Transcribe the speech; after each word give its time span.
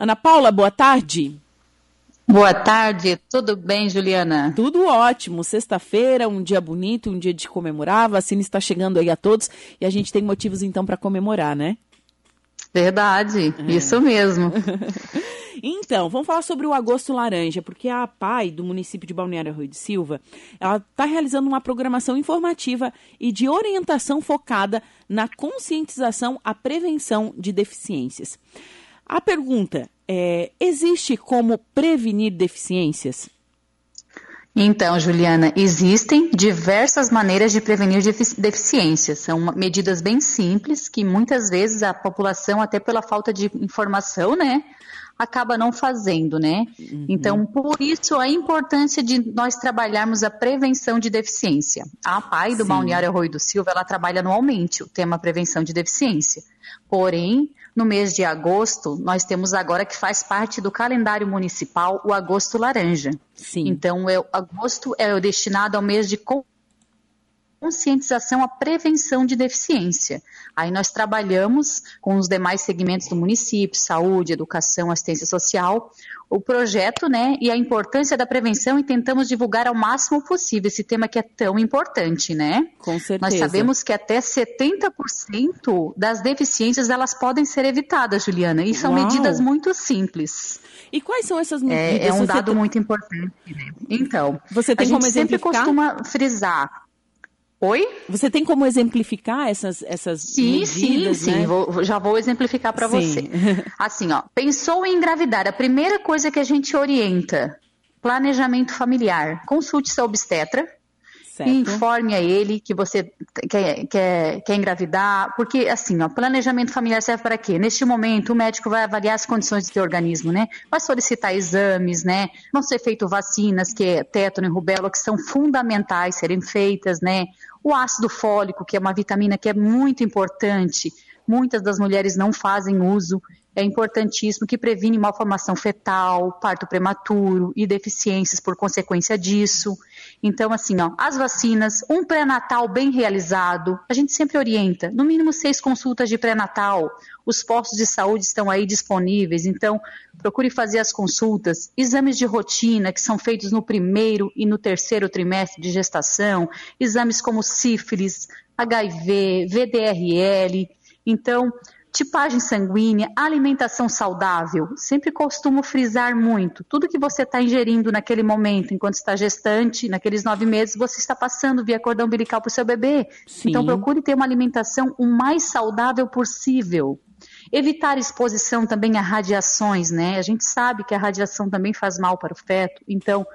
Ana 0.00 0.16
Paula, 0.16 0.50
boa 0.50 0.70
tarde. 0.70 1.38
Boa 2.26 2.54
tarde, 2.54 3.20
tudo 3.28 3.54
bem, 3.54 3.86
Juliana? 3.86 4.50
Tudo 4.56 4.86
ótimo. 4.86 5.44
Sexta-feira, 5.44 6.26
um 6.26 6.42
dia 6.42 6.58
bonito, 6.58 7.10
um 7.10 7.18
dia 7.18 7.34
de 7.34 7.46
comemorar. 7.46 8.06
A 8.06 8.08
vacina 8.08 8.40
está 8.40 8.58
chegando 8.58 8.98
aí 8.98 9.10
a 9.10 9.16
todos 9.16 9.50
e 9.78 9.84
a 9.84 9.90
gente 9.90 10.10
tem 10.10 10.22
motivos 10.22 10.62
então 10.62 10.86
para 10.86 10.96
comemorar, 10.96 11.54
né? 11.54 11.76
Verdade, 12.72 13.54
é. 13.58 13.72
isso 13.72 14.00
mesmo. 14.00 14.50
Então, 15.62 16.08
vamos 16.08 16.26
falar 16.26 16.40
sobre 16.40 16.66
o 16.66 16.72
Agosto 16.72 17.12
Laranja, 17.12 17.60
porque 17.60 17.86
a 17.86 18.06
PAI 18.06 18.50
do 18.50 18.64
município 18.64 19.06
de 19.06 19.12
Balneário 19.12 19.52
Rui 19.52 19.68
de 19.68 19.76
Silva, 19.76 20.18
ela 20.58 20.76
está 20.76 21.04
realizando 21.04 21.48
uma 21.48 21.60
programação 21.60 22.16
informativa 22.16 22.94
e 23.18 23.30
de 23.30 23.46
orientação 23.46 24.22
focada 24.22 24.82
na 25.06 25.28
conscientização 25.28 26.40
à 26.42 26.54
prevenção 26.54 27.34
de 27.36 27.52
deficiências. 27.52 28.38
A 29.06 29.20
pergunta 29.20 29.88
é: 30.06 30.52
existe 30.58 31.16
como 31.16 31.58
prevenir 31.74 32.32
deficiências? 32.32 33.28
Então, 34.54 34.98
Juliana, 34.98 35.52
existem 35.54 36.30
diversas 36.32 37.08
maneiras 37.08 37.52
de 37.52 37.60
prevenir 37.60 38.02
deficiências. 38.36 39.20
São 39.20 39.38
medidas 39.54 40.00
bem 40.00 40.20
simples 40.20 40.88
que 40.88 41.04
muitas 41.04 41.48
vezes 41.48 41.84
a 41.84 41.94
população, 41.94 42.60
até 42.60 42.80
pela 42.80 43.00
falta 43.00 43.32
de 43.32 43.50
informação, 43.54 44.34
né, 44.34 44.64
acaba 45.20 45.58
não 45.58 45.70
fazendo, 45.70 46.38
né? 46.38 46.64
Uhum. 46.78 47.04
Então, 47.06 47.44
por 47.44 47.76
isso 47.78 48.18
a 48.18 48.26
importância 48.26 49.02
de 49.02 49.18
nós 49.34 49.54
trabalharmos 49.54 50.22
a 50.22 50.30
prevenção 50.30 50.98
de 50.98 51.10
deficiência. 51.10 51.84
A 52.02 52.22
PAI 52.22 52.56
do 52.56 52.62
Sim. 52.62 52.68
Balneário 52.68 53.10
Arroio 53.10 53.30
do 53.30 53.38
Silva, 53.38 53.70
ela 53.72 53.84
trabalha 53.84 54.20
anualmente 54.20 54.82
o 54.82 54.88
tema 54.88 55.18
prevenção 55.18 55.62
de 55.62 55.74
deficiência. 55.74 56.42
Porém, 56.88 57.50
no 57.76 57.84
mês 57.84 58.14
de 58.14 58.24
agosto, 58.24 58.96
nós 58.96 59.22
temos 59.22 59.52
agora 59.52 59.84
que 59.84 59.94
faz 59.94 60.22
parte 60.22 60.58
do 60.58 60.70
calendário 60.70 61.26
municipal 61.26 62.00
o 62.02 62.14
agosto 62.14 62.56
laranja. 62.56 63.10
Sim. 63.34 63.68
Então, 63.68 64.08
é, 64.08 64.16
agosto 64.32 64.94
é 64.96 65.20
destinado 65.20 65.76
ao 65.76 65.82
mês 65.82 66.08
de 66.08 66.16
conscientização 67.60 68.42
à 68.42 68.48
prevenção 68.48 69.26
de 69.26 69.36
deficiência. 69.36 70.22
Aí 70.56 70.70
nós 70.70 70.90
trabalhamos 70.90 71.82
com 72.00 72.16
os 72.16 72.26
demais 72.26 72.62
segmentos 72.62 73.06
do 73.06 73.14
município, 73.14 73.78
saúde, 73.78 74.32
educação, 74.32 74.90
assistência 74.90 75.26
social, 75.26 75.92
o 76.30 76.40
projeto, 76.40 77.06
né, 77.06 77.36
e 77.38 77.50
a 77.50 77.56
importância 77.56 78.16
da 78.16 78.24
prevenção 78.24 78.78
e 78.78 78.84
tentamos 78.84 79.28
divulgar 79.28 79.68
ao 79.68 79.74
máximo 79.74 80.22
possível 80.22 80.68
esse 80.68 80.82
tema 80.82 81.06
que 81.06 81.18
é 81.18 81.22
tão 81.22 81.58
importante, 81.58 82.34
né? 82.34 82.66
Com 82.78 82.98
certeza. 82.98 83.18
Nós 83.20 83.34
sabemos 83.34 83.82
que 83.82 83.92
até 83.92 84.20
70% 84.20 85.92
das 85.96 86.22
deficiências 86.22 86.88
elas 86.88 87.12
podem 87.12 87.44
ser 87.44 87.66
evitadas, 87.66 88.24
Juliana, 88.24 88.64
e 88.64 88.72
são 88.72 88.94
Uau. 88.94 89.04
medidas 89.04 89.38
muito 89.38 89.74
simples. 89.74 90.60
E 90.90 91.00
quais 91.00 91.26
são 91.26 91.38
essas 91.38 91.62
medidas? 91.62 92.06
É, 92.06 92.08
é 92.08 92.12
um 92.12 92.24
dado 92.24 92.46
tem... 92.46 92.54
muito 92.54 92.78
importante, 92.78 93.32
né? 93.48 93.72
Então, 93.88 94.40
você 94.50 94.74
tem 94.74 94.86
a 94.86 94.88
gente 94.88 95.10
sempre 95.10 95.38
costuma 95.38 96.02
frisar 96.04 96.88
Oi? 97.60 97.86
Você 98.08 98.30
tem 98.30 98.42
como 98.42 98.64
exemplificar 98.64 99.48
essas, 99.48 99.82
essas 99.82 100.22
sim, 100.22 100.60
medidas, 100.60 101.18
Sim, 101.18 101.24
sim, 101.24 101.38
né? 101.40 101.46
vou, 101.46 101.84
já 101.84 101.98
vou 101.98 102.16
exemplificar 102.16 102.72
para 102.72 102.86
você. 102.86 103.28
Assim, 103.78 104.10
ó, 104.12 104.22
pensou 104.34 104.86
em 104.86 104.96
engravidar, 104.96 105.46
a 105.46 105.52
primeira 105.52 105.98
coisa 105.98 106.30
que 106.30 106.38
a 106.38 106.44
gente 106.44 106.74
orienta, 106.74 107.60
planejamento 108.00 108.72
familiar. 108.72 109.44
Consulte 109.44 109.92
seu 109.92 110.06
obstetra, 110.06 110.66
Certo. 111.40 111.50
Informe 111.50 112.14
a 112.14 112.20
ele 112.20 112.60
que 112.60 112.74
você 112.74 113.10
quer, 113.48 113.86
quer, 113.86 114.42
quer 114.42 114.54
engravidar, 114.54 115.34
porque 115.34 115.68
assim, 115.68 116.02
ó, 116.02 116.08
planejamento 116.08 116.70
familiar 116.70 117.00
serve 117.00 117.22
para 117.22 117.38
quê? 117.38 117.58
Neste 117.58 117.82
momento, 117.82 118.34
o 118.34 118.36
médico 118.36 118.68
vai 118.68 118.84
avaliar 118.84 119.14
as 119.14 119.24
condições 119.24 119.66
do 119.66 119.72
teu 119.72 119.82
organismo, 119.82 120.32
né? 120.32 120.48
Vai 120.70 120.80
solicitar 120.80 121.34
exames, 121.34 122.04
né? 122.04 122.28
Vão 122.52 122.62
ser 122.62 122.78
feitas 122.78 123.08
vacinas, 123.08 123.72
que 123.72 123.82
é 123.82 124.04
tétano 124.04 124.48
e 124.48 124.50
rubéola, 124.50 124.90
que 124.90 124.98
são 124.98 125.16
fundamentais 125.16 126.16
serem 126.16 126.42
feitas, 126.42 127.00
né? 127.00 127.24
O 127.64 127.74
ácido 127.74 128.10
fólico, 128.10 128.62
que 128.62 128.76
é 128.76 128.80
uma 128.80 128.92
vitamina 128.92 129.38
que 129.38 129.48
é 129.48 129.54
muito 129.54 130.04
importante, 130.04 130.92
muitas 131.26 131.62
das 131.62 131.78
mulheres 131.78 132.16
não 132.16 132.34
fazem 132.34 132.82
uso, 132.82 133.22
é 133.54 133.62
importantíssimo, 133.62 134.46
que 134.46 134.56
previne 134.56 134.96
malformação 134.96 135.56
fetal, 135.56 136.32
parto 136.40 136.66
prematuro 136.66 137.52
e 137.56 137.66
deficiências 137.66 138.40
por 138.40 138.56
consequência 138.56 139.18
disso. 139.18 139.76
Então, 140.22 140.52
assim, 140.52 140.80
ó, 140.80 140.92
as 140.96 141.16
vacinas, 141.16 141.84
um 141.90 142.04
pré-natal 142.04 142.68
bem 142.68 142.90
realizado, 142.90 143.78
a 143.88 143.94
gente 143.94 144.12
sempre 144.12 144.38
orienta, 144.38 144.90
no 144.90 145.04
mínimo 145.04 145.32
seis 145.32 145.60
consultas 145.60 146.08
de 146.08 146.16
pré-natal. 146.16 146.90
Os 147.26 147.42
postos 147.42 147.78
de 147.78 147.86
saúde 147.86 148.24
estão 148.24 148.50
aí 148.50 148.64
disponíveis, 148.64 149.46
então 149.46 149.80
procure 150.18 150.50
fazer 150.50 150.78
as 150.78 150.92
consultas, 150.92 151.72
exames 151.76 152.16
de 152.16 152.26
rotina 152.26 152.92
que 152.92 153.00
são 153.00 153.18
feitos 153.18 153.50
no 153.50 153.62
primeiro 153.62 154.30
e 154.36 154.46
no 154.46 154.58
terceiro 154.58 155.08
trimestre 155.08 155.60
de 155.60 155.70
gestação, 155.70 156.48
exames 156.78 157.20
como 157.20 157.42
sífilis, 157.42 158.28
HIV, 158.56 159.46
VDRL. 159.48 160.68
Então, 161.04 161.50
tipagem 161.92 162.40
sanguínea, 162.40 163.10
alimentação 163.16 163.88
saudável. 163.88 164.68
Sempre 164.76 165.10
costumo 165.10 165.62
frisar 165.62 166.16
muito. 166.16 166.64
Tudo 166.64 166.88
que 166.88 166.98
você 166.98 167.22
está 167.22 167.42
ingerindo 167.42 167.90
naquele 167.90 168.22
momento, 168.22 168.72
enquanto 168.72 168.94
está 168.94 169.16
gestante, 169.16 169.88
naqueles 169.88 170.24
nove 170.24 170.46
meses, 170.46 170.76
você 170.76 170.98
está 170.98 171.14
passando 171.14 171.64
via 171.64 171.80
cordão 171.80 172.06
umbilical 172.06 172.40
para 172.40 172.48
o 172.48 172.52
seu 172.52 172.64
bebê. 172.64 173.08
Sim. 173.26 173.50
Então 173.50 173.64
procure 173.64 174.02
ter 174.02 174.14
uma 174.14 174.24
alimentação 174.24 174.94
o 174.98 175.06
mais 175.06 175.44
saudável 175.44 176.06
possível. 176.06 176.98
Evitar 177.52 177.98
exposição 177.98 178.66
também 178.66 178.96
a 178.96 179.00
radiações, 179.00 179.90
né? 179.90 180.16
A 180.18 180.22
gente 180.22 180.44
sabe 180.44 180.84
que 180.84 180.94
a 180.94 180.98
radiação 180.98 181.50
também 181.50 181.74
faz 181.74 181.98
mal 181.98 182.16
para 182.16 182.32
o 182.32 182.36
feto. 182.36 182.82
Então, 182.88 183.26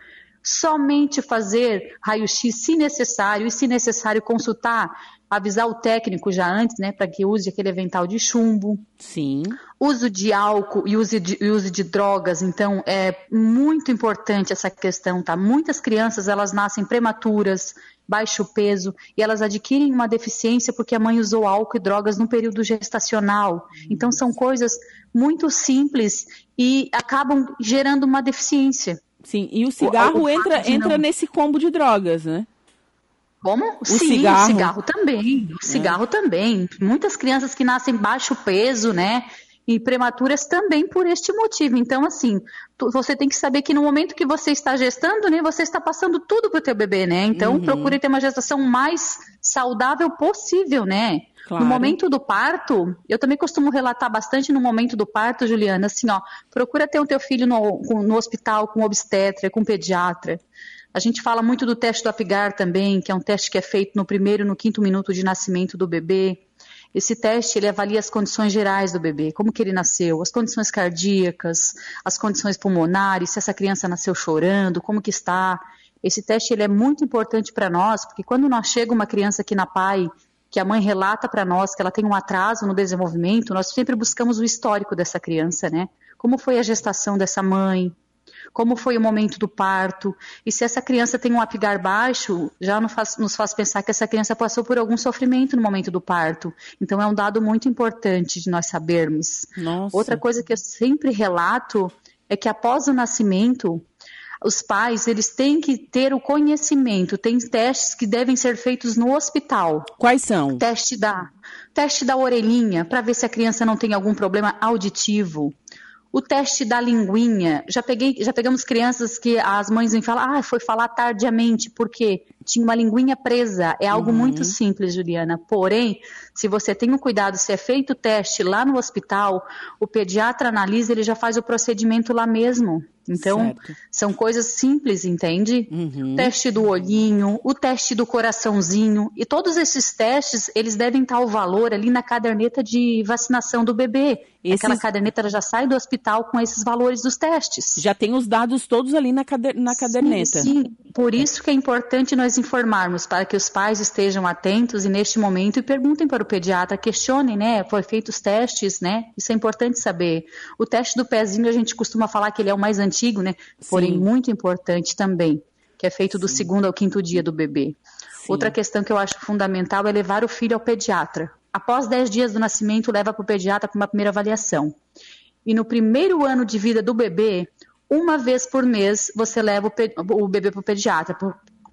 somente 0.46 1.22
fazer 1.22 1.98
raio-x 2.02 2.64
se 2.64 2.76
necessário 2.76 3.48
e, 3.48 3.52
se 3.52 3.68
necessário, 3.68 4.22
consultar 4.22 4.92
avisar 5.30 5.68
o 5.68 5.76
técnico 5.76 6.32
já 6.32 6.48
antes, 6.48 6.78
né, 6.80 6.92
para 6.92 7.08
que 7.08 7.26
use 7.26 7.50
aquele 7.50 7.70
avental 7.70 8.06
de 8.06 8.20
chumbo. 8.20 8.80
Sim. 8.98 9.44
Uso 9.80 10.10
de 10.10 10.32
álcool 10.32 10.88
e 10.88 10.96
uso 10.96 11.20
de, 11.20 11.38
uso 11.50 11.70
de 11.72 11.84
drogas, 11.84 12.42
então 12.42 12.84
é 12.86 13.16
muito 13.32 13.92
importante 13.92 14.54
essa 14.54 14.70
questão, 14.70 15.22
tá? 15.22 15.36
Muitas 15.36 15.80
crianças 15.80 16.28
elas 16.28 16.54
nascem 16.54 16.86
prematuras, 16.86 17.74
baixo 18.08 18.46
peso 18.46 18.96
e 19.18 19.24
elas 19.24 19.42
adquirem 19.42 19.92
uma 19.92 20.08
deficiência 20.08 20.72
porque 20.72 20.96
a 20.96 21.00
mãe 21.00 21.20
usou 21.20 21.48
álcool 21.48 21.78
e 21.78 21.82
drogas 21.82 22.18
no 22.18 22.28
período 22.28 22.64
gestacional. 22.64 23.68
Então 23.90 24.12
são 24.12 24.32
coisas 24.32 24.74
muito 25.14 25.50
simples 25.50 26.26
e 26.58 26.90
acabam 26.94 27.48
gerando 27.60 28.04
uma 28.04 28.22
deficiência. 28.22 29.02
Sim, 29.26 29.50
e 29.52 29.66
o 29.66 29.72
cigarro 29.72 30.22
o, 30.22 30.30
entra, 30.30 30.70
entra 30.70 30.90
não... 30.90 30.98
nesse 31.00 31.26
combo 31.28 31.60
de 31.60 31.70
drogas, 31.70 32.26
né? 32.26 32.46
Como? 33.42 33.78
O 33.80 33.86
Sim, 33.86 34.00
cigarro. 34.00 34.44
o 34.44 34.48
cigarro 34.48 34.82
também. 34.82 35.48
O 35.52 35.56
é. 35.64 35.66
cigarro 35.66 36.08
também. 36.08 36.70
Muitas 36.80 37.16
crianças 37.16 37.54
que 37.54 37.64
nascem 37.64 37.96
baixo 37.96 38.36
peso, 38.36 38.92
né? 38.94 39.26
E 39.68 39.80
prematuras 39.80 40.46
também 40.46 40.88
por 40.88 41.08
este 41.08 41.34
motivo. 41.34 41.76
Então, 41.76 42.06
assim, 42.06 42.40
você 42.94 43.16
tem 43.16 43.28
que 43.28 43.36
saber 43.36 43.64
que 43.64 43.74
no 43.74 43.82
momento 43.82 44.14
que 44.14 44.26
você 44.26 44.52
está 44.52 44.78
gestando, 44.78 45.28
né, 45.30 45.42
você 45.42 45.64
está 45.64 45.82
passando 45.82 46.20
tudo 46.20 46.52
para 46.52 46.60
o 46.60 46.62
teu 46.62 46.76
bebê, 46.76 47.08
né? 47.08 47.26
Então, 47.26 47.54
uhum. 47.54 47.62
procure 47.62 47.98
ter 47.98 48.08
uma 48.08 48.22
gestação 48.22 48.60
mais 48.60 49.18
saudável 49.42 50.12
possível, 50.12 50.86
né? 50.86 51.22
Claro. 51.48 51.64
No 51.64 51.70
momento 51.70 52.10
do 52.10 52.20
parto, 52.20 52.96
eu 53.08 53.20
também 53.20 53.38
costumo 53.38 53.70
relatar 53.70 54.12
bastante 54.12 54.52
no 54.52 54.60
momento 54.60 54.96
do 54.96 55.06
parto, 55.06 55.46
Juliana, 55.46 55.86
assim, 55.86 56.10
ó, 56.10 56.20
procura 56.50 56.88
ter 56.88 57.00
o 57.00 57.06
teu 57.06 57.20
filho 57.20 57.46
no, 57.46 57.82
no 58.04 58.16
hospital 58.16 58.68
com 58.68 58.84
obstetra, 58.84 59.50
com 59.50 59.64
pediatra. 59.64 60.40
A 60.92 61.00
gente 61.00 61.22
fala 61.22 61.44
muito 61.44 61.66
do 61.66 61.76
teste 61.76 62.04
do 62.04 62.10
Apgar 62.10 62.54
também, 62.54 63.00
que 63.00 63.12
é 63.12 63.16
um 63.16 63.20
teste 63.20 63.52
que 63.52 63.58
é 63.58 63.62
feito 63.62 63.92
no 63.96 64.06
primeiro 64.06 64.44
e 64.44 64.48
no 64.48 64.56
quinto 64.56 64.82
minuto 64.82 65.14
de 65.14 65.24
nascimento 65.24 65.78
do 65.78 65.86
bebê. 65.86 66.45
Esse 66.96 67.14
teste 67.14 67.60
ele 67.60 67.68
avalia 67.68 68.00
as 68.00 68.10
condições 68.10 68.54
gerais 68.54 68.94
do 68.94 69.02
bebê, 69.02 69.34
como 69.34 69.52
que 69.52 69.62
ele 69.62 69.74
nasceu, 69.74 70.22
as 70.22 70.32
condições 70.32 70.72
cardíacas, 70.72 71.74
as 72.06 72.18
condições 72.18 72.56
pulmonares, 72.56 73.32
se 73.32 73.38
essa 73.38 73.54
criança 73.54 73.86
nasceu 73.86 74.16
chorando, 74.16 74.82
como 74.82 75.02
que 75.02 75.10
está. 75.10 75.60
Esse 76.02 76.24
teste 76.24 76.54
ele 76.54 76.64
é 76.64 76.70
muito 76.70 77.04
importante 77.04 77.52
para 77.52 77.70
nós, 77.70 78.06
porque 78.06 78.24
quando 78.24 78.48
nós 78.48 78.68
chega 78.70 78.94
uma 78.94 79.06
criança 79.06 79.42
aqui 79.42 79.54
na 79.54 79.66
PAI, 79.66 80.10
que 80.50 80.58
a 80.58 80.64
mãe 80.64 80.80
relata 80.80 81.28
para 81.28 81.44
nós 81.44 81.76
que 81.76 81.82
ela 81.82 81.92
tem 81.92 82.06
um 82.06 82.14
atraso 82.14 82.66
no 82.66 82.74
desenvolvimento, 82.74 83.54
nós 83.54 83.74
sempre 83.74 83.94
buscamos 83.94 84.40
o 84.40 84.44
histórico 84.46 84.96
dessa 84.96 85.20
criança, 85.20 85.70
né? 85.70 85.90
Como 86.18 86.38
foi 86.38 86.58
a 86.58 86.64
gestação 86.64 87.18
dessa 87.18 87.44
mãe, 87.44 87.94
como 88.54 88.76
foi 88.76 88.98
o 88.98 89.02
momento 89.02 89.38
do 89.38 89.48
parto, 89.48 90.16
e 90.46 90.52
se 90.52 90.64
essa 90.64 90.82
criança 90.82 91.20
tem 91.20 91.32
um 91.32 91.42
apigar 91.42 91.82
baixo, 91.82 92.52
já 92.60 92.80
nos 92.80 92.92
faz, 92.92 93.18
nos 93.18 93.36
faz 93.36 93.54
pensar 93.54 93.84
que 93.84 93.92
essa 93.92 94.08
criança 94.08 94.36
passou 94.36 94.64
por 94.64 94.78
algum 94.78 94.98
sofrimento 94.98 95.56
no 95.56 95.62
momento 95.62 95.92
do 95.92 96.02
parto. 96.02 96.54
Então 96.82 97.02
é 97.02 97.08
um 97.08 97.14
dado 97.14 97.42
muito 97.42 97.68
importante 97.68 98.42
de 98.42 98.50
nós 98.50 98.68
sabermos. 98.68 99.46
Nossa. 99.58 99.96
Outra 99.96 100.18
coisa 100.18 100.44
que 100.44 100.54
eu 100.54 100.58
sempre 100.58 101.12
relato 101.12 101.92
é 102.30 102.36
que 102.36 102.50
após 102.50 102.88
o 102.88 102.94
nascimento, 102.94 103.82
os 104.44 104.62
pais 104.62 105.08
eles 105.08 105.30
têm 105.30 105.60
que 105.60 105.78
ter 105.78 106.14
o 106.14 106.20
conhecimento. 106.20 107.18
Tem 107.18 107.38
testes 107.38 107.96
que 107.96 108.06
devem 108.06 108.36
ser 108.36 108.58
feitos 108.58 108.96
no 108.96 109.16
hospital. 109.16 109.84
Quais 109.98 110.22
são? 110.22 110.58
Teste 110.58 110.98
da 110.98 111.30
teste 111.74 112.06
da 112.06 112.16
orelhinha 112.16 112.86
para 112.86 113.02
ver 113.02 113.14
se 113.14 113.26
a 113.26 113.30
criança 113.30 113.66
não 113.66 113.76
tem 113.76 113.94
algum 113.94 114.14
problema 114.14 114.56
auditivo 114.62 115.54
o 116.12 116.22
teste 116.22 116.66
da 116.66 116.80
linguinha. 116.80 117.64
Já 117.68 117.84
peguei, 117.84 118.16
já 118.20 118.32
pegamos 118.32 118.64
crianças 118.64 119.18
que 119.20 119.38
as 119.40 119.70
mães 119.70 119.92
vêm 119.92 120.02
falar, 120.02 120.38
ah, 120.38 120.44
foi 120.44 120.60
falar 120.60 120.88
tardiamente, 120.88 121.70
porque 121.70 122.24
tinha 122.46 122.64
uma 122.64 122.76
linguinha 122.76 123.16
presa. 123.16 123.76
É 123.82 123.88
algo 123.88 124.12
uhum. 124.12 124.18
muito 124.18 124.44
simples, 124.44 124.94
Juliana. 124.94 125.38
Porém, 125.38 126.00
se 126.34 126.48
você 126.48 126.76
tem 126.76 126.92
o 126.92 126.96
um 126.96 126.98
cuidado, 126.98 127.38
se 127.38 127.52
é 127.52 127.58
feito 127.58 127.92
o 127.92 127.96
teste 127.96 128.44
lá 128.44 128.64
no 128.64 128.78
hospital, 128.78 129.46
o 129.80 129.88
pediatra 129.88 130.50
analisa, 130.50 130.92
ele 130.92 131.04
já 131.04 131.16
faz 131.16 131.38
o 131.38 131.44
procedimento 131.44 132.14
lá 132.14 132.28
mesmo. 132.28 132.84
Então, 133.08 133.40
certo. 133.40 133.76
são 133.92 134.12
coisas 134.12 134.48
simples, 134.48 135.06
entende? 135.06 135.68
Uhum. 135.72 136.16
Teste 136.16 136.50
do 136.50 136.64
olhinho, 136.64 137.40
o 137.44 137.54
teste 137.54 137.94
do 137.94 138.06
coraçãozinho, 138.06 139.12
e 139.16 139.24
todos 139.26 139.58
esses 139.58 139.94
testes, 139.94 140.50
eles 140.56 140.76
devem 140.76 141.04
estar 141.04 141.20
o 141.20 141.28
valor 141.28 141.74
ali 141.74 141.90
na 141.90 142.02
caderneta 142.02 142.64
de 142.64 143.04
vacinação 143.06 143.64
do 143.64 143.74
bebê. 143.74 144.26
Esses... 144.44 144.64
Aquela 144.64 144.78
caderneta 144.78 145.28
já 145.30 145.42
sai 145.42 145.68
do 145.68 145.76
hospital 145.76 146.26
com 146.26 146.40
esses 146.40 146.64
valores 146.64 147.02
dos 147.02 147.16
testes. 147.16 147.76
Já 147.78 147.94
tem 147.94 148.14
os 148.14 148.28
dados 148.28 148.68
todos 148.68 148.94
ali 148.94 149.12
na, 149.12 149.24
cader... 149.24 149.56
na 149.56 149.76
caderneta. 149.76 150.42
Sim, 150.42 150.64
sim, 150.64 150.78
por 150.94 151.14
isso 151.14 151.44
que 151.44 151.50
é 151.50 151.54
importante 151.54 152.16
nós 152.16 152.35
informarmos, 152.38 153.06
para 153.06 153.26
que 153.26 153.36
os 153.36 153.50
pais 153.50 153.80
estejam 153.80 154.26
atentos 154.26 154.86
e 154.86 154.90
neste 154.90 155.20
momento 155.20 155.60
e 155.60 155.62
perguntem 155.62 156.08
para 156.08 156.24
o 156.24 156.26
pediatra, 156.26 156.78
questionem, 156.78 157.38
né? 157.38 157.64
Foi 157.64 157.84
feitos 157.84 158.20
testes, 158.20 158.80
né? 158.80 159.06
Isso 159.18 159.32
é 159.32 159.36
importante 159.36 159.80
saber. 159.80 160.26
O 160.58 160.66
teste 160.66 160.98
do 160.98 161.06
pezinho 161.06 161.48
a 161.48 161.52
gente 161.52 161.76
costuma 161.76 162.08
falar 162.08 162.32
que 162.32 162.42
ele 162.42 162.50
é 162.50 162.54
o 162.54 162.58
mais 162.58 162.80
antigo, 162.80 163.22
né? 163.22 163.36
Porém, 163.70 163.94
Sim. 163.94 164.00
muito 164.00 164.32
importante 164.32 164.96
também, 164.96 165.42
que 165.78 165.86
é 165.86 165.90
feito 165.90 166.18
do 166.18 166.28
Sim. 166.28 166.36
segundo 166.36 166.66
ao 166.66 166.74
quinto 166.74 167.02
dia 167.02 167.24
do 167.24 167.32
bebê. 167.32 167.76
Sim. 168.12 168.26
Outra 168.30 168.50
questão 168.50 168.84
que 168.84 168.92
eu 168.92 168.98
acho 168.98 169.20
fundamental 169.20 169.88
é 169.88 169.92
levar 169.92 170.24
o 170.24 170.28
filho 170.28 170.56
ao 170.56 170.60
pediatra. 170.60 171.32
Após 171.52 171.88
10 171.88 172.10
dias 172.10 172.34
do 172.34 172.40
nascimento, 172.40 172.92
leva 172.92 173.14
para 173.14 173.24
o 173.24 173.26
pediatra 173.26 173.70
para 173.70 173.80
uma 173.80 173.88
primeira 173.88 174.10
avaliação. 174.10 174.76
E 175.46 175.54
no 175.54 175.64
primeiro 175.64 176.26
ano 176.26 176.44
de 176.44 176.58
vida 176.58 176.82
do 176.82 176.94
bebê, 176.94 177.48
uma 177.90 178.18
vez 178.18 178.46
por 178.46 178.66
mês, 178.66 179.12
você 179.16 179.42
leva 179.42 179.72
o, 180.12 180.28
bebê 180.28 180.52
para 180.52 180.60
o 180.60 180.64
pediatra. 180.64 181.16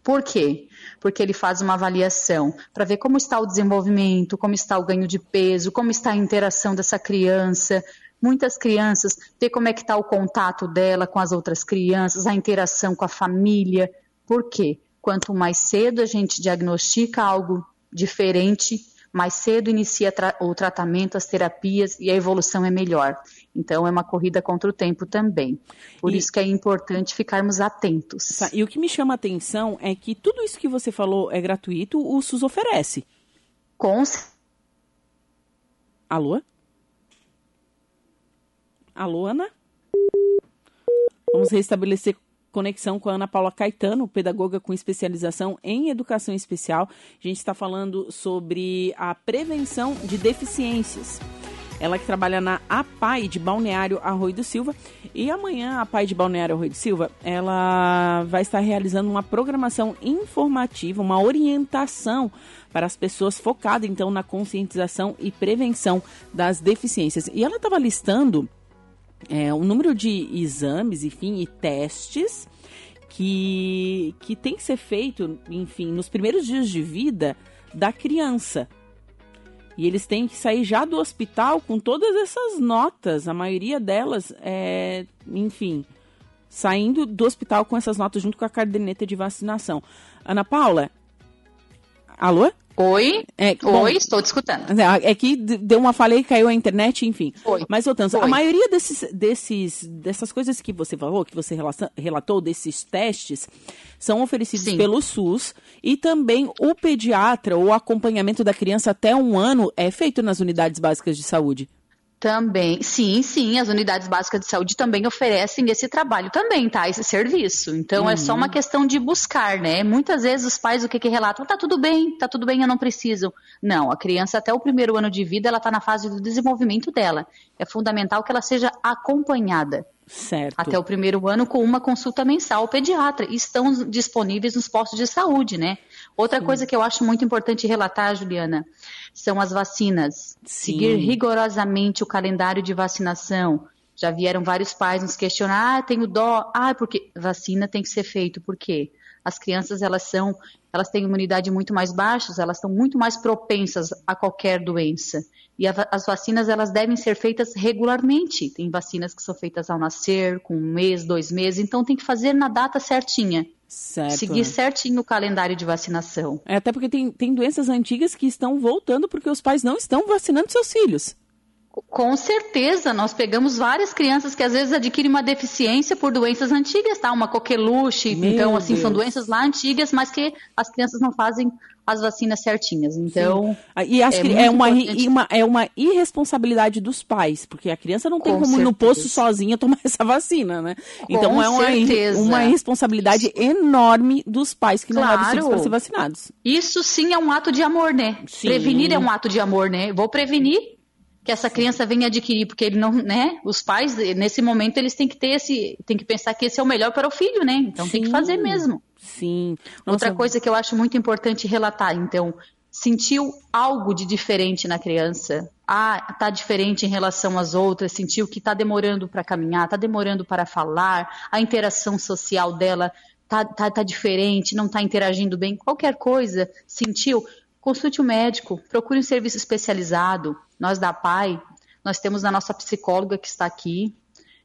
Por, 0.03 0.23
quê? 0.23 0.69
Porque 1.01 1.23
ele 1.23 1.33
faz 1.33 1.61
uma 1.61 1.75
avaliação 1.75 2.53
para 2.75 2.85
ver 2.85 2.97
como 2.97 3.17
está 3.17 3.39
o 3.39 3.47
desenvolvimento, 3.47 4.37
como 4.37 4.53
está 4.53 4.77
o 4.77 4.85
ganho 4.85 5.07
de 5.07 5.19
peso, 5.19 5.71
como 5.71 5.91
está 5.91 6.11
a 6.11 6.17
interação 6.17 6.75
dessa 6.75 6.99
criança, 6.99 7.85
muitas 8.21 8.57
crianças, 8.57 9.17
ver 9.41 9.51
como 9.51 9.69
é 9.69 9.73
que 9.73 9.83
está 9.83 9.97
o 9.97 10.05
contato 10.05 10.67
dela 10.67 11.07
com 11.07 11.19
as 11.19 11.31
outras 11.33 11.63
crianças, 11.63 12.27
a 12.27 12.35
interação 12.35 12.95
com 12.95 13.05
a 13.05 13.09
família. 13.09 13.91
Por 14.27 14.49
quê? 14.49 14.81
Quanto 15.01 15.33
mais 15.35 15.59
cedo 15.59 16.03
a 16.03 16.07
gente 16.07 16.43
diagnostica 16.43 17.23
algo 17.23 17.65
diferente, 17.93 18.81
mais 19.13 19.35
cedo 19.35 19.69
inicia 19.69 20.11
tra 20.11 20.35
o 20.41 20.55
tratamento, 20.55 21.17
as 21.17 21.27
terapias 21.27 22.01
e 22.01 22.11
a 22.11 22.15
evolução 22.15 22.65
é 22.65 22.71
melhor. 22.71 23.17
Então 23.55 23.87
é 23.87 23.91
uma 23.91 24.03
corrida 24.03 24.41
contra 24.41 24.71
o 24.71 24.73
tempo 24.73 25.05
também. 25.05 25.61
Por 26.01 26.13
e... 26.13 26.17
isso 26.17 26.33
que 26.33 26.41
é 26.41 26.45
importante 26.45 27.15
ficarmos 27.15 27.61
atentos. 27.61 28.27
Tá, 28.39 28.49
e 28.53 28.63
o 28.63 28.67
que 28.67 28.79
me 28.79 28.89
chama 28.89 29.13
a 29.13 29.17
atenção 29.17 29.77
é 29.81 29.95
que 29.95 30.15
tudo 30.15 30.43
isso 30.43 30.59
que 30.59 30.69
você 30.69 30.91
falou 30.91 31.31
é 31.31 31.41
gratuito, 31.41 32.01
o 32.01 32.23
SUS 32.23 32.43
oferece. 32.43 33.05
Com 33.77 34.03
Alô? 36.09 36.41
Alô, 38.95 39.27
Ana? 39.27 39.51
Vamos 41.33 41.51
restabelecer 41.51 42.17
conexão 42.53 43.01
com 43.01 43.09
a 43.09 43.15
Ana 43.15 43.27
Paula 43.27 43.51
Caetano, 43.51 44.07
pedagoga 44.07 44.61
com 44.61 44.73
especialização 44.73 45.59
em 45.65 45.89
educação 45.89 46.35
especial. 46.35 46.89
A 46.89 47.27
gente 47.27 47.39
está 47.39 47.55
falando 47.55 48.13
sobre 48.13 48.95
a 48.97 49.15
prevenção 49.15 49.95
de 50.05 50.19
deficiências. 50.19 51.19
Ela 51.81 51.99
que 51.99 52.07
trabalha 52.07 52.41
na 52.41 52.61
APAI 52.69 53.27
de 53.27 53.41
Balneário 53.41 53.99
Arroio 54.05 54.35
do 54.35 54.45
Silva. 54.45 54.73
E 55.13 55.29
amanhã, 55.33 55.79
a 55.79 55.81
APAI 55.81 56.07
de 56.07 56.15
Balneário 56.15 56.55
Arroio 56.55 56.71
do 56.71 56.77
Silva, 56.77 57.11
ela 57.25 58.23
vai 58.29 58.43
estar 58.43 58.61
realizando 58.61 59.11
uma 59.11 59.23
programação 59.23 59.97
informativa, 60.01 61.03
uma 61.03 61.21
orientação 61.21 62.31
para 62.73 62.87
as 62.87 62.97
pessoas 62.97 63.37
focada 63.37 63.85
então 63.85 64.13
na 64.13 64.23
conscientização 64.23 65.17
e 65.19 65.33
prevenção 65.33 66.01
das 66.33 66.61
deficiências. 66.61 67.29
E 67.33 67.43
ela 67.43 67.57
estava 67.57 67.79
listando 67.79 68.49
é, 69.29 69.53
um 69.53 69.65
número 69.65 69.95
de 69.95 70.29
exames, 70.33 71.05
enfim, 71.05 71.41
e 71.41 71.47
testes 71.47 72.49
que, 73.09 74.15
que 74.21 74.35
tem 74.35 74.57
que 74.57 74.63
ser 74.63 74.77
feito, 74.77 75.39
enfim, 75.51 75.93
nos 75.93 76.09
primeiros 76.09 76.47
dias 76.47 76.69
de 76.69 76.81
vida 76.81 77.37
da 77.75 77.93
criança. 77.93 78.69
E 79.77 79.87
eles 79.87 80.07
têm 80.07 80.29
que 80.29 80.37
sair 80.37 80.65
já 80.65 80.85
do 80.85 80.99
hospital 80.99 81.61
com 81.61 81.79
todas 81.79 82.15
essas 82.17 82.59
notas, 82.59 83.27
a 83.27 83.35
maioria 83.35 83.81
delas, 83.81 84.33
é, 84.41 85.07
enfim, 85.27 85.85
saindo 86.49 87.07
do 87.07 87.25
hospital 87.25 87.65
com 87.65 87.77
essas 87.77 87.97
notas 87.97 88.23
junto 88.23 88.37
com 88.37 88.45
a 88.45 88.51
caderneta 88.51 89.07
de 89.07 89.17
vacinação. 89.17 89.83
Ana 90.25 90.45
Paula? 90.45 90.91
Alô? 92.19 92.53
Oi, 92.77 93.25
é, 93.37 93.55
bom, 93.55 93.83
oi, 93.83 93.97
estou 93.97 94.21
te 94.23 94.27
escutando. 94.27 94.79
É, 94.79 95.11
é 95.11 95.15
que 95.15 95.37
deu 95.37 95.79
uma 95.79 95.93
falha 95.93 96.15
e 96.15 96.25
caiu 96.25 96.49
a 96.49 96.55
internet, 96.55 97.07
enfim. 97.07 97.33
Foi. 97.43 97.65
Mas 97.69 97.85
voltando, 97.85 98.17
a 98.17 98.27
maioria 98.27 98.69
desses, 98.69 99.13
desses, 99.13 99.87
dessas 99.87 100.33
coisas 100.33 100.61
que 100.61 100.73
você 100.73 100.97
falou, 100.97 101.25
que 101.25 101.35
você 101.35 101.57
relatou, 101.97 102.41
desses 102.41 102.83
testes, 102.83 103.49
são 103.99 104.23
oferecidos 104.23 104.65
Sim. 104.65 104.77
pelo 104.77 105.01
SUS 105.03 105.55
e 105.83 105.97
também 105.97 106.51
o 106.59 106.75
pediatra, 106.75 107.57
o 107.57 107.73
acompanhamento 107.73 108.43
da 108.43 108.55
criança 108.55 108.91
até 108.91 109.15
um 109.15 109.39
ano 109.39 109.73
é 109.77 109.91
feito 109.91 110.23
nas 110.23 110.41
unidades 110.41 110.81
básicas 110.81 111.17
de 111.17 111.23
saúde. 111.23 111.69
Também, 112.23 112.81
sim, 112.83 113.21
sim, 113.21 113.59
as 113.59 113.69
unidades 113.69 114.07
básicas 114.07 114.39
de 114.39 114.47
saúde 114.47 114.77
também 114.77 115.05
oferecem 115.05 115.69
esse 115.69 115.89
trabalho 115.89 116.31
também, 116.31 116.71
tá? 116.71 116.89
Esse 116.89 117.03
serviço. 117.03 117.75
Então 117.75 118.05
uhum. 118.05 118.11
é 118.11 118.17
só 118.17 118.33
uma 118.33 118.47
uhum. 118.47 118.53
questão 118.53 118.87
de 118.87 118.97
buscar, 119.01 119.59
né? 119.59 119.83
Muitas 119.83 120.23
vezes 120.23 120.47
os 120.47 120.57
pais 120.57 120.85
o 120.85 120.89
que, 120.89 121.01
que 121.01 121.09
relatam? 121.09 121.45
Tá 121.45 121.57
tudo 121.57 121.81
bem, 121.81 122.17
tá 122.17 122.29
tudo 122.29 122.47
bem, 122.47 122.63
eu 122.63 122.69
não 122.69 122.79
preciso. 122.79 123.35
Não, 123.61 123.91
a 123.91 123.97
criança 123.97 124.39
até 124.39 124.55
o 124.55 124.61
primeiro 124.61 124.97
ano 124.97 125.11
de 125.11 125.25
vida, 125.25 125.49
ela 125.49 125.59
está 125.59 125.69
na 125.69 125.81
fase 125.81 126.09
do 126.09 126.21
desenvolvimento 126.21 126.93
dela. 126.93 127.27
É 127.59 127.67
fundamental 127.67 128.23
que 128.23 128.31
ela 128.31 128.41
seja 128.41 128.71
acompanhada. 128.85 129.85
Certo. 130.07 130.55
Até 130.59 130.79
o 130.79 130.85
primeiro 130.85 131.29
ano 131.29 131.47
com 131.47 131.63
uma 131.63 131.81
consulta 131.81 132.25
mensal 132.25 132.63
ao 132.63 132.69
pediatra. 132.69 133.27
Estão 133.31 133.73
disponíveis 133.89 134.55
nos 134.55 134.69
postos 134.69 134.99
de 134.99 135.07
saúde, 135.07 135.57
né? 135.57 135.79
Outra 136.17 136.41
Sim. 136.41 136.47
coisa 136.47 136.67
que 136.67 136.75
eu 136.75 136.83
acho 136.83 137.05
muito 137.05 137.25
importante 137.25 137.67
relatar, 137.67 138.15
Juliana, 138.15 138.67
são 139.15 139.41
as 139.41 139.51
vacinas. 139.51 140.37
Sim. 140.45 140.73
Seguir 140.73 140.97
rigorosamente 140.97 142.03
o 142.03 142.07
calendário 142.07 142.63
de 142.63 142.75
vacinação. 142.75 143.67
Já 143.95 144.11
vieram 144.11 144.43
vários 144.43 144.73
pais 144.73 145.03
nos 145.03 145.17
questionar, 145.17 145.79
ah, 145.79 145.83
tenho 145.83 146.07
dó, 146.07 146.51
ah, 146.55 146.75
porque 146.75 147.11
vacina 147.17 147.69
tem 147.69 147.83
que 147.83 147.89
ser 147.89 148.03
feito, 148.03 148.41
por 148.41 148.57
quê? 148.57 148.91
As 149.25 149.39
crianças, 149.39 149.83
elas 149.83 150.03
são, 150.03 150.35
elas 150.73 150.91
têm 150.91 151.05
imunidade 151.05 151.51
muito 151.51 151.73
mais 151.73 151.93
baixa, 151.93 152.33
elas 152.41 152.57
estão 152.57 152.71
muito 152.71 152.99
mais 152.99 153.17
propensas 153.17 153.91
a 154.07 154.15
qualquer 154.15 154.63
doença. 154.63 155.25
E 155.59 155.67
a, 155.67 155.89
as 155.91 156.07
vacinas, 156.07 156.49
elas 156.49 156.71
devem 156.71 156.97
ser 156.97 157.15
feitas 157.15 157.55
regularmente. 157.55 158.51
Tem 158.51 158.71
vacinas 158.71 159.15
que 159.15 159.23
são 159.23 159.35
feitas 159.35 159.71
ao 159.71 159.79
nascer, 159.79 160.41
com 160.41 160.57
um 160.57 160.73
mês, 160.73 161.05
dois 161.05 161.31
meses, 161.31 161.63
então 161.63 161.85
tem 161.85 161.97
que 161.97 162.05
fazer 162.05 162.33
na 162.33 162.49
data 162.49 162.81
certinha. 162.81 163.47
Certo. 163.69 164.19
Seguir 164.19 164.45
certinho 164.45 165.01
o 165.01 165.05
calendário 165.05 165.57
de 165.57 165.65
vacinação. 165.65 166.39
É, 166.45 166.57
até 166.57 166.71
porque 166.73 166.91
tem, 166.91 167.11
tem 167.11 167.35
doenças 167.35 167.71
antigas 167.71 168.15
que 168.15 168.27
estão 168.27 168.61
voltando 168.61 169.09
porque 169.09 169.31
os 169.31 169.41
pais 169.41 169.63
não 169.63 169.79
estão 169.79 170.07
vacinando 170.07 170.53
seus 170.53 170.71
filhos. 170.71 171.17
Com 171.89 172.17
certeza, 172.17 172.93
nós 172.93 173.15
pegamos 173.15 173.57
várias 173.57 173.95
crianças 173.95 174.35
que 174.35 174.43
às 174.43 174.53
vezes 174.53 174.75
adquirem 174.75 175.11
uma 175.11 175.23
deficiência 175.23 175.97
por 175.97 176.13
doenças 176.13 176.53
antigas, 176.53 176.99
tá? 176.99 177.11
Uma 177.11 177.27
coqueluche, 177.27 178.15
Meu 178.15 178.31
então 178.31 178.55
assim, 178.55 178.75
Deus. 178.75 178.83
são 178.83 178.93
doenças 178.93 179.27
lá 179.27 179.43
antigas, 179.43 179.91
mas 179.91 180.11
que 180.11 180.35
as 180.55 180.71
crianças 180.71 181.01
não 181.01 181.13
fazem 181.13 181.51
as 181.87 182.01
vacinas 182.01 182.41
certinhas. 182.41 182.97
Então, 182.97 183.57
Sim. 183.77 183.85
e 183.87 184.03
acho 184.03 184.19
é, 184.19 184.23
que 184.23 184.33
é 184.35 184.51
uma, 184.51 184.69
uma, 184.69 185.27
é 185.31 185.45
uma 185.45 185.69
irresponsabilidade 185.77 186.81
dos 186.81 187.03
pais, 187.03 187.45
porque 187.47 187.71
a 187.71 187.77
criança 187.77 188.09
não 188.09 188.21
tem 188.21 188.35
Com 188.35 188.43
como 188.43 188.61
ir 188.61 188.65
no 188.65 188.73
posto 188.73 189.09
sozinha 189.09 189.59
tomar 189.59 189.79
essa 189.83 190.05
vacina, 190.05 190.63
né? 190.63 190.77
Com 191.07 191.13
então 191.13 191.43
é 191.43 191.49
uma, 191.49 191.67
uma 192.17 192.45
irresponsabilidade 192.45 193.33
enorme 193.35 194.23
dos 194.27 194.55
pais 194.55 194.85
que 194.85 194.93
não 194.93 195.03
claro. 195.03 195.35
levam 195.35 195.51
para 195.51 195.59
ser 195.59 195.69
vacinados. 195.69 196.33
Isso 196.45 196.83
sim 196.83 197.13
é 197.13 197.19
um 197.19 197.33
ato 197.33 197.51
de 197.51 197.63
amor, 197.63 197.93
né? 197.93 198.19
Sim. 198.27 198.49
Prevenir 198.49 198.93
é 198.93 198.99
um 198.99 199.11
ato 199.11 199.29
de 199.29 199.41
amor, 199.41 199.69
né? 199.69 199.93
Vou 199.93 200.09
prevenir 200.09 200.82
que 201.25 201.31
essa 201.31 201.49
criança 201.49 201.87
venha 201.87 202.09
adquirir, 202.09 202.47
porque 202.47 202.65
ele 202.65 202.79
não, 202.79 202.91
né? 202.91 203.39
Os 203.45 203.63
pais 203.63 203.97
nesse 203.97 204.43
momento 204.43 204.79
eles 204.79 204.95
têm 204.95 205.07
que 205.07 205.17
ter 205.17 205.29
esse, 205.29 205.79
tem 205.87 205.97
que 205.97 206.05
pensar 206.05 206.35
que 206.35 206.47
esse 206.47 206.59
é 206.59 206.63
o 206.63 206.67
melhor 206.67 206.93
para 206.93 207.07
o 207.07 207.11
filho, 207.11 207.45
né? 207.45 207.55
Então 207.55 207.87
Sim. 207.87 207.93
tem 207.93 208.03
que 208.03 208.11
fazer 208.11 208.37
mesmo. 208.37 208.83
Sim. 208.99 209.57
Nossa. 209.87 209.91
Outra 209.91 210.15
coisa 210.15 210.41
que 210.41 210.49
eu 210.49 210.55
acho 210.55 210.77
muito 210.77 210.97
importante 210.97 211.47
relatar, 211.47 211.95
então, 211.97 212.35
sentiu 212.71 213.33
algo 213.53 213.95
de 213.95 214.07
diferente 214.07 214.67
na 214.67 214.79
criança? 214.79 215.49
Ah, 215.67 216.15
tá 216.19 216.31
diferente 216.31 216.87
em 216.87 216.89
relação 216.89 217.39
às 217.39 217.55
outras, 217.55 217.93
sentiu 217.93 218.27
que 218.27 218.41
tá 218.41 218.55
demorando 218.55 219.07
para 219.07 219.23
caminhar, 219.23 219.69
tá 219.69 219.77
demorando 219.77 220.25
para 220.25 220.47
falar, 220.47 221.09
a 221.31 221.41
interação 221.41 221.99
social 221.99 222.55
dela 222.55 222.91
tá, 223.29 223.45
tá, 223.45 223.71
tá 223.71 223.83
diferente, 223.83 224.55
não 224.55 224.69
tá 224.69 224.83
interagindo 224.83 225.39
bem, 225.39 225.57
qualquer 225.57 225.97
coisa, 225.97 226.51
sentiu, 226.67 227.25
consulte 227.61 228.01
o 228.01 228.05
um 228.05 228.07
médico, 228.07 228.61
procure 228.69 228.99
um 228.99 229.03
serviço 229.03 229.37
especializado. 229.37 230.37
Nós 230.63 230.79
da 230.79 230.93
PAI, 230.93 231.43
nós 231.85 231.99
temos 231.99 232.25
a 232.25 232.31
nossa 232.31 232.55
psicóloga 232.55 233.19
que 233.19 233.27
está 233.27 233.45
aqui, 233.45 233.97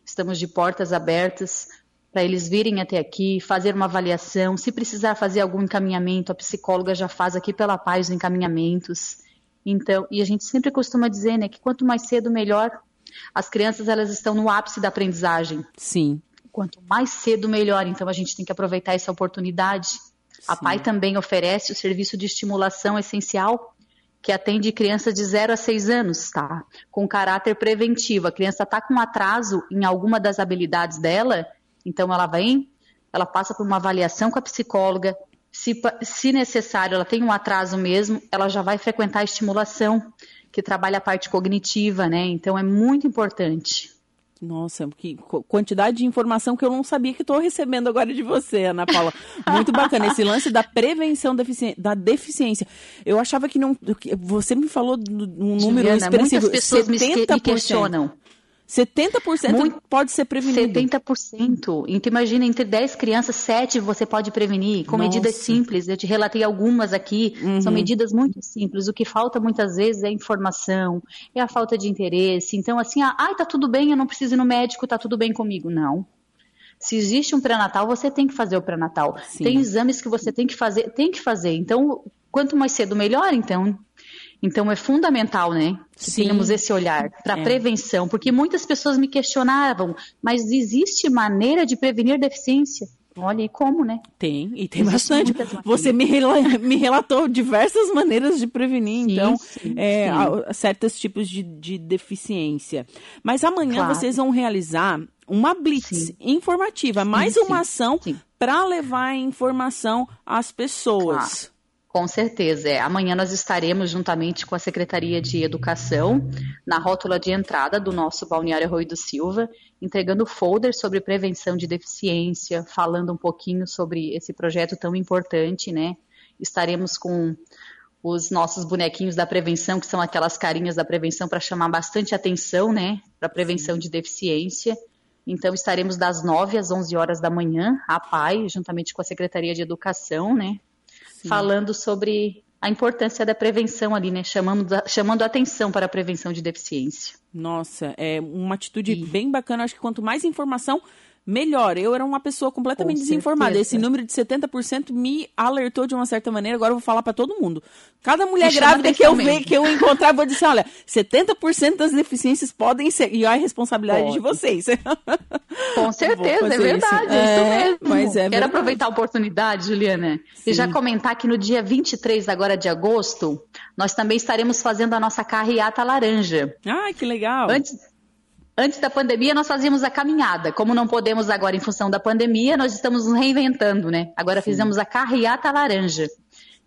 estamos 0.03 0.39
de 0.39 0.47
portas 0.47 0.91
abertas 0.91 1.67
para 2.12 2.24
eles 2.24 2.50
virem 2.50 2.81
até 2.81 2.97
aqui, 2.97 3.39
fazer 3.39 3.75
uma 3.75 3.86
avaliação. 3.86 4.57
Se 4.57 4.71
precisar 4.71 5.13
fazer 5.13 5.41
algum 5.41 5.62
encaminhamento, 5.62 6.31
a 6.31 6.36
psicóloga 6.36 6.95
já 6.95 7.07
faz 7.07 7.36
aqui 7.36 7.53
pela 7.53 7.77
paz 7.77 8.07
os 8.07 8.12
encaminhamentos. 8.12 9.17
Então, 9.63 10.07
e 10.09 10.19
a 10.19 10.25
gente 10.25 10.43
sempre 10.43 10.71
costuma 10.71 11.07
dizer, 11.07 11.38
né, 11.38 11.47
que 11.47 11.59
quanto 11.59 11.86
mais 11.86 12.07
cedo 12.07 12.31
melhor. 12.31 12.71
As 13.31 13.47
crianças 13.47 13.88
elas 13.88 14.09
estão 14.09 14.33
no 14.33 14.50
ápice 14.50 14.79
da 14.81 14.88
aprendizagem. 14.88 15.63
Sim. 15.77 16.19
Quanto 16.51 16.81
mais 16.89 17.12
cedo 17.12 17.47
melhor. 17.47 17.86
Então 17.86 18.09
a 18.09 18.13
gente 18.13 18.36
tem 18.36 18.43
que 18.43 18.51
aproveitar 18.51 18.95
essa 18.95 19.12
oportunidade. 19.12 19.89
Sim. 19.89 20.00
A 20.47 20.55
PAI 20.55 20.79
também 20.79 21.15
oferece 21.15 21.71
o 21.71 21.75
serviço 21.75 22.17
de 22.17 22.25
estimulação 22.25 22.97
essencial 22.97 23.76
que 24.27 24.31
atende 24.34 24.74
crianças 24.74 25.13
de 25.13 25.24
0 25.24 25.53
a 25.53 25.55
6 25.55 25.89
anos, 25.89 26.29
tá? 26.31 26.65
Com 26.91 27.07
caráter 27.07 27.55
preventivo. 27.55 28.27
A 28.27 28.31
criança 28.31 28.63
está 28.63 28.81
com 28.81 29.00
atraso 29.00 29.63
em 29.72 29.86
alguma 29.86 30.19
das 30.19 30.38
habilidades 30.38 30.98
dela, 30.98 31.48
então 31.86 32.13
ela 32.13 32.27
vem, 32.27 32.69
ela 33.13 33.25
passa 33.25 33.53
por 33.53 33.65
uma 33.65 33.77
avaliação 33.77 34.29
com 34.29 34.38
a 34.38 34.41
psicóloga. 34.41 35.15
Se, 35.50 35.81
se 36.01 36.34
necessário, 36.34 36.96
ela 36.96 37.05
tem 37.05 37.24
um 37.24 37.31
atraso 37.31 37.77
mesmo, 37.77 38.22
ela 38.29 38.50
já 38.50 38.62
vai 38.62 38.77
frequentar 38.77 39.22
a 39.22 39.24
estimulação, 39.24 40.12
que 40.51 40.62
trabalha 40.62 40.98
a 40.98 41.01
parte 41.01 41.29
cognitiva, 41.29 42.10
né? 42.10 42.25
Então 42.25 42.57
é 42.57 42.63
muito 42.63 43.07
importante. 43.07 43.97
Nossa, 44.41 44.88
que 44.98 45.17
quantidade 45.48 45.98
de 45.98 46.06
informação 46.06 46.56
que 46.56 46.63
eu 46.63 46.70
não 46.70 46.84
sabia 46.84 47.13
que 47.13 47.22
estou 47.22 47.39
recebendo 47.39 47.88
agora 47.88 48.13
de 48.13 48.22
você, 48.24 48.65
Ana 48.65 48.86
Paula. 48.86 49.13
Muito 49.50 49.72
bacana. 49.72 50.08
Esse 50.08 50.24
lance 50.24 50.50
da 50.50 50.63
prevenção 50.63 51.36
da 51.77 51.94
deficiência. 51.94 52.67
Eu 53.06 53.20
achava 53.20 53.50
que 53.50 53.58
não. 53.58 53.75
Que 53.75 54.15
você 54.15 54.56
me 54.56 54.67
falou 54.67 54.96
um 54.96 55.56
número 55.56 55.60
Juliana, 55.60 55.98
expressivo. 55.98 56.41
Muitas 56.44 56.62
pessoas 56.62 56.88
70%. 56.88 57.34
me 57.34 57.39
questionam. 57.39 58.12
70% 58.67 59.53
Muito, 59.53 59.81
pode 59.89 60.12
ser 60.12 60.25
prevenido. 60.25 60.77
70%. 60.77 61.86
Então, 61.88 62.12
imagina, 62.12 62.45
entre 62.45 62.65
10 62.65 62.95
crianças, 62.95 63.36
7 63.38 63.79
você 63.79 64.05
pode 64.05 64.29
prevenir, 64.29 64.86
com 64.86 64.97
Nossa. 64.97 65.09
medidas 65.09 65.36
simples. 65.36 65.88
Eu 65.88 65.95
te 65.95 66.05
relatei 66.05 66.43
algumas 66.43 66.91
aqui, 66.91 67.33
uhum. 67.41 67.62
são 67.62 67.71
medidas 67.71 68.12
muito 68.12 68.41
simples. 68.41 68.89
O 68.89 68.93
que 68.93 69.05
falta 69.05 69.39
muitas 69.39 69.77
vezes 69.77 70.03
é 70.03 70.12
informação, 70.12 71.01
é 71.33 71.39
a 71.39 71.47
falta 71.47 71.77
de 71.77 71.88
interesse. 71.88 72.57
Então, 72.57 72.77
assim, 72.77 73.01
ah, 73.01 73.15
ai, 73.17 73.36
tá 73.36 73.45
tudo 73.45 73.69
bem, 73.69 73.91
eu 73.91 73.97
não 73.97 74.05
preciso 74.05 74.36
ir 74.36 74.38
no 74.38 74.45
médico, 74.45 74.86
tá 74.86 74.97
tudo 74.97 75.17
bem 75.17 75.31
comigo. 75.31 75.69
Não. 75.69 76.05
Se 76.77 76.95
existe 76.95 77.33
um 77.36 77.41
pré-natal, 77.41 77.88
você 77.88 78.12
tem 78.12 78.27
que 78.27 78.33
fazer 78.33 78.57
o 78.57 78.62
pré-natal. 78.62 79.17
Tem 79.38 79.57
exames 79.57 80.01
que 80.01 80.09
você 80.09 80.31
tem 80.31 80.45
que 80.45 80.55
fazer, 80.55 80.91
tem 80.91 81.09
que 81.09 81.21
fazer. 81.21 81.53
Então, 81.53 82.03
quanto 82.29 82.55
mais 82.55 82.74
cedo, 82.74 82.95
melhor, 82.95 83.33
então. 83.33 83.79
Então 84.41 84.72
é 84.72 84.75
fundamental, 84.75 85.51
né? 85.51 85.77
Que 85.96 86.12
Sim. 86.12 86.24
tenhamos 86.24 86.50
esse 86.50 86.72
olhar 86.72 87.10
para 87.24 87.39
é. 87.39 87.44
prevenção, 87.44 88.08
porque 88.08 88.32
muitas 88.32 88.65
pessoas 88.65 88.98
me 88.98 89.08
questionavam, 89.08 89.96
mas 90.22 90.51
existe 90.51 91.10
maneira 91.10 91.65
de 91.65 91.75
prevenir 91.75 92.20
deficiência? 92.20 92.88
Olha, 93.20 93.41
e 93.41 93.50
como, 93.50 93.84
né? 93.84 94.00
Tem, 94.20 94.51
e 94.56 94.67
tem 94.67 94.84
Existe 94.84 95.34
bastante. 95.34 95.34
Você 95.65 95.91
me, 95.91 96.06
me 96.62 96.75
relatou 96.75 97.27
diversas 97.27 97.91
maneiras 97.91 98.39
de 98.39 98.48
prevenir, 98.48 99.06
sim, 99.06 99.12
então, 99.12 99.38
sim, 99.38 99.74
é, 99.75 100.10
sim. 100.10 100.53
certos 100.53 101.00
tipos 101.00 101.27
de, 101.27 101.41
de, 101.41 101.77
deficiência. 101.77 102.86
Mas 103.24 103.44
amanhã 103.44 103.75
claro. 103.75 103.96
vocês 103.96 104.17
vão 104.17 104.29
realizar 104.29 105.01
uma 105.27 105.53
blitz 105.53 106.13
informativa, 106.20 107.03
mais 107.03 107.36
uma 107.38 107.62
ação 107.62 108.00
para 108.38 108.63
levar 108.65 109.08
a 109.08 109.15
informação 109.15 110.08
às 110.25 110.51
pessoas. 110.51 111.17
Claro. 111.17 111.56
Com 111.88 112.08
certeza. 112.08 112.70
É. 112.70 112.79
Amanhã 112.79 113.15
nós 113.15 113.32
estaremos, 113.32 113.89
juntamente 113.89 114.46
com 114.46 114.53
a 114.53 114.60
Secretaria 114.60 115.22
de 115.22 115.41
Educação, 115.44 116.29
na 116.65 116.77
rótula 116.77 117.20
de 117.20 117.32
entrada 117.32 117.79
do 117.79 117.94
nosso 117.94 118.27
Balneário 118.27 118.70
Rui 118.70 118.86
do 118.86 118.98
Silva, 118.98 119.50
entregando 119.82 120.25
folder 120.25 120.75
sobre 120.75 121.00
prevenção 121.00 121.56
de 121.56 121.65
deficiência, 121.65 122.63
falando 122.63 123.13
um 123.13 123.17
pouquinho 123.17 123.65
sobre 123.65 124.13
esse 124.15 124.34
projeto 124.34 124.75
tão 124.75 124.96
importante, 124.96 125.72
né? 125.72 125.96
Estaremos 126.39 126.98
com 126.98 127.36
os 128.03 128.29
nossos 128.29 128.63
bonequinhos 128.63 129.15
da 129.15 129.25
prevenção, 129.25 129.79
que 129.79 129.88
são 129.88 130.01
aquelas 130.01 130.38
carinhas 130.38 130.75
da 130.75 130.86
prevenção 130.86 131.27
para 131.27 131.39
chamar 131.39 131.70
bastante 131.70 132.13
atenção, 132.13 132.72
né? 132.72 133.00
Para 133.20 133.29
prevenção 133.29 133.77
de 133.77 133.89
deficiência. 133.89 134.77
Então, 135.25 135.53
estaremos 135.53 135.98
das 135.98 136.24
9 136.24 136.58
às 136.58 136.70
11 136.70 136.96
horas 136.96 137.20
da 137.20 137.29
manhã, 137.29 137.77
a 137.88 138.00
PAI, 138.00 138.48
juntamente 138.48 138.94
com 138.94 139.01
a 139.01 139.06
Secretaria 139.06 139.53
de 139.53 139.62
Educação, 139.62 140.36
né? 140.36 140.58
Sim. 141.27 141.29
falando 141.29 141.74
sobre 141.74 142.43
a 142.60 142.69
importância 142.69 143.25
da 143.25 143.36
prevenção 143.36 143.93
ali, 143.93 144.10
né? 144.10 144.24
Chamando, 144.24 144.67
chamando 144.88 145.22
atenção 145.22 145.72
para 145.72 145.86
a 145.86 145.89
prevenção 145.89 146.34
de 146.34 146.41
deficiência. 146.41 147.15
Nossa, 147.34 147.93
é 147.98 148.19
uma 148.19 148.55
atitude 148.55 148.96
bem 148.96 149.29
bacana. 149.29 149.63
Acho 149.63 149.75
que 149.75 149.79
quanto 149.79 150.01
mais 150.01 150.24
informação, 150.24 150.81
melhor. 151.27 151.77
Eu 151.77 151.93
era 151.93 152.05
uma 152.05 152.22
pessoa 152.22 152.50
completamente 152.50 153.00
Com 153.00 153.03
desinformada. 153.03 153.51
Certeza. 153.51 153.75
Esse 153.75 153.77
número 153.77 154.05
de 154.05 154.13
70% 154.13 154.93
me 154.93 155.29
alertou 155.36 155.86
de 155.86 155.93
uma 155.93 156.05
certa 156.05 156.31
maneira. 156.31 156.55
Agora 156.55 156.72
eu 156.72 156.75
vou 156.75 156.81
falar 156.81 157.03
para 157.03 157.12
todo 157.12 157.36
mundo. 157.41 157.62
Cada 158.01 158.25
mulher 158.25 158.53
grávida 158.53 158.93
que 158.93 159.05
eu 159.05 159.13
ver, 159.13 159.43
que 159.43 159.53
eu 159.53 159.67
encontrar, 159.67 160.13
vou 160.13 160.25
dizer, 160.25 160.46
olha, 160.46 160.65
70% 160.88 161.75
das 161.75 161.91
deficiências 161.91 162.51
podem 162.53 162.89
ser 162.89 163.13
e 163.13 163.25
é 163.25 163.27
a 163.27 163.34
responsabilidade 163.34 164.03
Pode. 164.03 164.13
de 164.13 164.19
vocês. 164.19 164.65
Com 165.75 165.91
certeza, 165.91 166.53
é 166.53 166.57
verdade, 166.57 167.05
isso. 167.05 167.13
é 167.13 167.25
isso 167.25 167.41
é, 167.41 167.63
mesmo. 167.63 167.77
Mas 167.81 168.10
é 168.12 168.13
Quero 168.13 168.29
verdade. 168.29 168.43
aproveitar 168.46 168.86
a 168.86 168.89
oportunidade, 168.89 169.67
Juliana, 169.67 170.19
Sim. 170.36 170.51
e 170.51 170.53
já 170.53 170.72
comentar 170.72 171.15
que 171.17 171.27
no 171.27 171.38
dia 171.38 171.62
23 171.62 172.29
agora 172.29 172.55
de 172.55 172.69
agosto, 172.69 173.43
nós 173.75 173.93
também 173.93 174.15
estaremos 174.15 174.62
fazendo 174.62 174.93
a 174.93 175.00
nossa 175.00 175.24
carreata 175.24 175.84
laranja. 175.84 176.55
Ah, 176.65 176.93
que 176.96 177.05
legal. 177.05 177.50
Antes 177.50 177.75
Antes 178.59 178.79
da 178.79 178.89
pandemia, 178.89 179.35
nós 179.35 179.47
fazíamos 179.47 179.83
a 179.83 179.89
caminhada. 179.91 180.51
Como 180.51 180.73
não 180.73 180.87
podemos 180.87 181.29
agora 181.29 181.55
em 181.55 181.59
função 181.59 181.91
da 181.91 181.99
pandemia, 181.99 182.57
nós 182.57 182.73
estamos 182.73 183.05
nos 183.05 183.13
reinventando, 183.13 183.91
né? 183.91 184.11
Agora 184.15 184.41
Sim. 184.41 184.49
fizemos 184.49 184.79
a 184.79 184.85
carreata 184.85 185.51
laranja. 185.51 186.07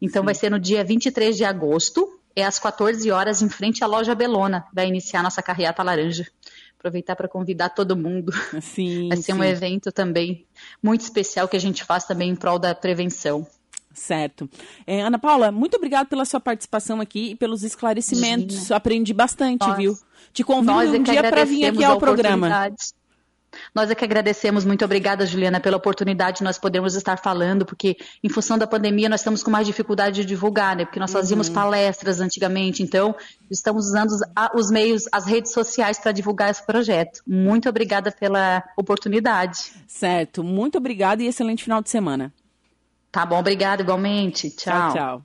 Então 0.00 0.22
Sim. 0.22 0.26
vai 0.26 0.34
ser 0.36 0.50
no 0.50 0.60
dia 0.60 0.84
23 0.84 1.36
de 1.36 1.44
agosto, 1.44 2.20
é 2.36 2.44
às 2.44 2.60
14 2.60 3.10
horas, 3.10 3.42
em 3.42 3.48
frente 3.48 3.82
à 3.82 3.88
loja 3.88 4.14
Belona. 4.14 4.64
Vai 4.72 4.86
iniciar 4.86 5.20
nossa 5.20 5.42
carreata 5.42 5.82
laranja. 5.82 6.28
Aproveitar 6.78 7.16
para 7.16 7.26
convidar 7.26 7.70
todo 7.70 7.96
mundo. 7.96 8.32
Sim, 8.62 9.08
vai 9.08 9.16
ser 9.16 9.32
sim. 9.32 9.38
um 9.38 9.42
evento 9.42 9.90
também 9.90 10.46
muito 10.80 11.00
especial 11.00 11.48
que 11.48 11.56
a 11.56 11.60
gente 11.60 11.82
faz 11.82 12.04
também 12.04 12.30
em 12.30 12.36
prol 12.36 12.60
da 12.60 12.72
prevenção. 12.72 13.44
Certo. 13.92 14.48
É, 14.86 15.02
Ana 15.02 15.18
Paula, 15.18 15.50
muito 15.50 15.76
obrigada 15.76 16.08
pela 16.08 16.24
sua 16.24 16.40
participação 16.40 17.00
aqui 17.00 17.30
e 17.30 17.34
pelos 17.34 17.62
esclarecimentos. 17.62 18.56
Imagina. 18.56 18.76
Aprendi 18.76 19.12
bastante, 19.12 19.66
Nossa. 19.66 19.76
viu? 19.76 19.98
Te 20.32 20.44
convido 20.44 20.72
Nós 20.72 20.90
um 20.90 20.94
é 20.94 20.98
dia 20.98 21.22
para 21.22 21.44
vir 21.44 21.66
aqui 21.66 21.84
ao 21.84 21.98
programa. 21.98 22.48
Nós 23.74 23.90
é 23.90 23.94
que 23.94 24.04
agradecemos. 24.04 24.64
Muito 24.64 24.84
obrigada, 24.84 25.26
Juliana, 25.26 25.60
pela 25.60 25.76
oportunidade 25.76 26.38
de 26.38 26.44
nós 26.44 26.58
podermos 26.58 26.94
estar 26.94 27.16
falando, 27.16 27.66
porque 27.66 27.96
em 28.22 28.28
função 28.28 28.56
da 28.56 28.66
pandemia 28.66 29.08
nós 29.08 29.20
estamos 29.20 29.42
com 29.42 29.50
mais 29.50 29.66
dificuldade 29.66 30.20
de 30.20 30.24
divulgar, 30.24 30.76
né? 30.76 30.84
Porque 30.84 31.00
nós 31.00 31.12
fazíamos 31.12 31.48
uhum. 31.48 31.54
palestras 31.54 32.20
antigamente, 32.20 32.82
então 32.82 33.14
estamos 33.50 33.86
usando 33.86 34.10
os, 34.10 34.20
os 34.54 34.70
meios, 34.70 35.04
as 35.10 35.26
redes 35.26 35.52
sociais 35.52 35.98
para 35.98 36.12
divulgar 36.12 36.50
esse 36.50 36.64
projeto. 36.64 37.22
Muito 37.26 37.68
obrigada 37.68 38.12
pela 38.12 38.62
oportunidade. 38.76 39.72
Certo. 39.86 40.44
Muito 40.44 40.78
obrigada 40.78 41.22
e 41.22 41.26
excelente 41.26 41.64
final 41.64 41.82
de 41.82 41.90
semana. 41.90 42.32
Tá 43.10 43.26
bom, 43.26 43.38
obrigada 43.38 43.82
igualmente. 43.82 44.50
Tchau, 44.50 44.92
tchau. 44.92 44.92
tchau. 44.92 45.24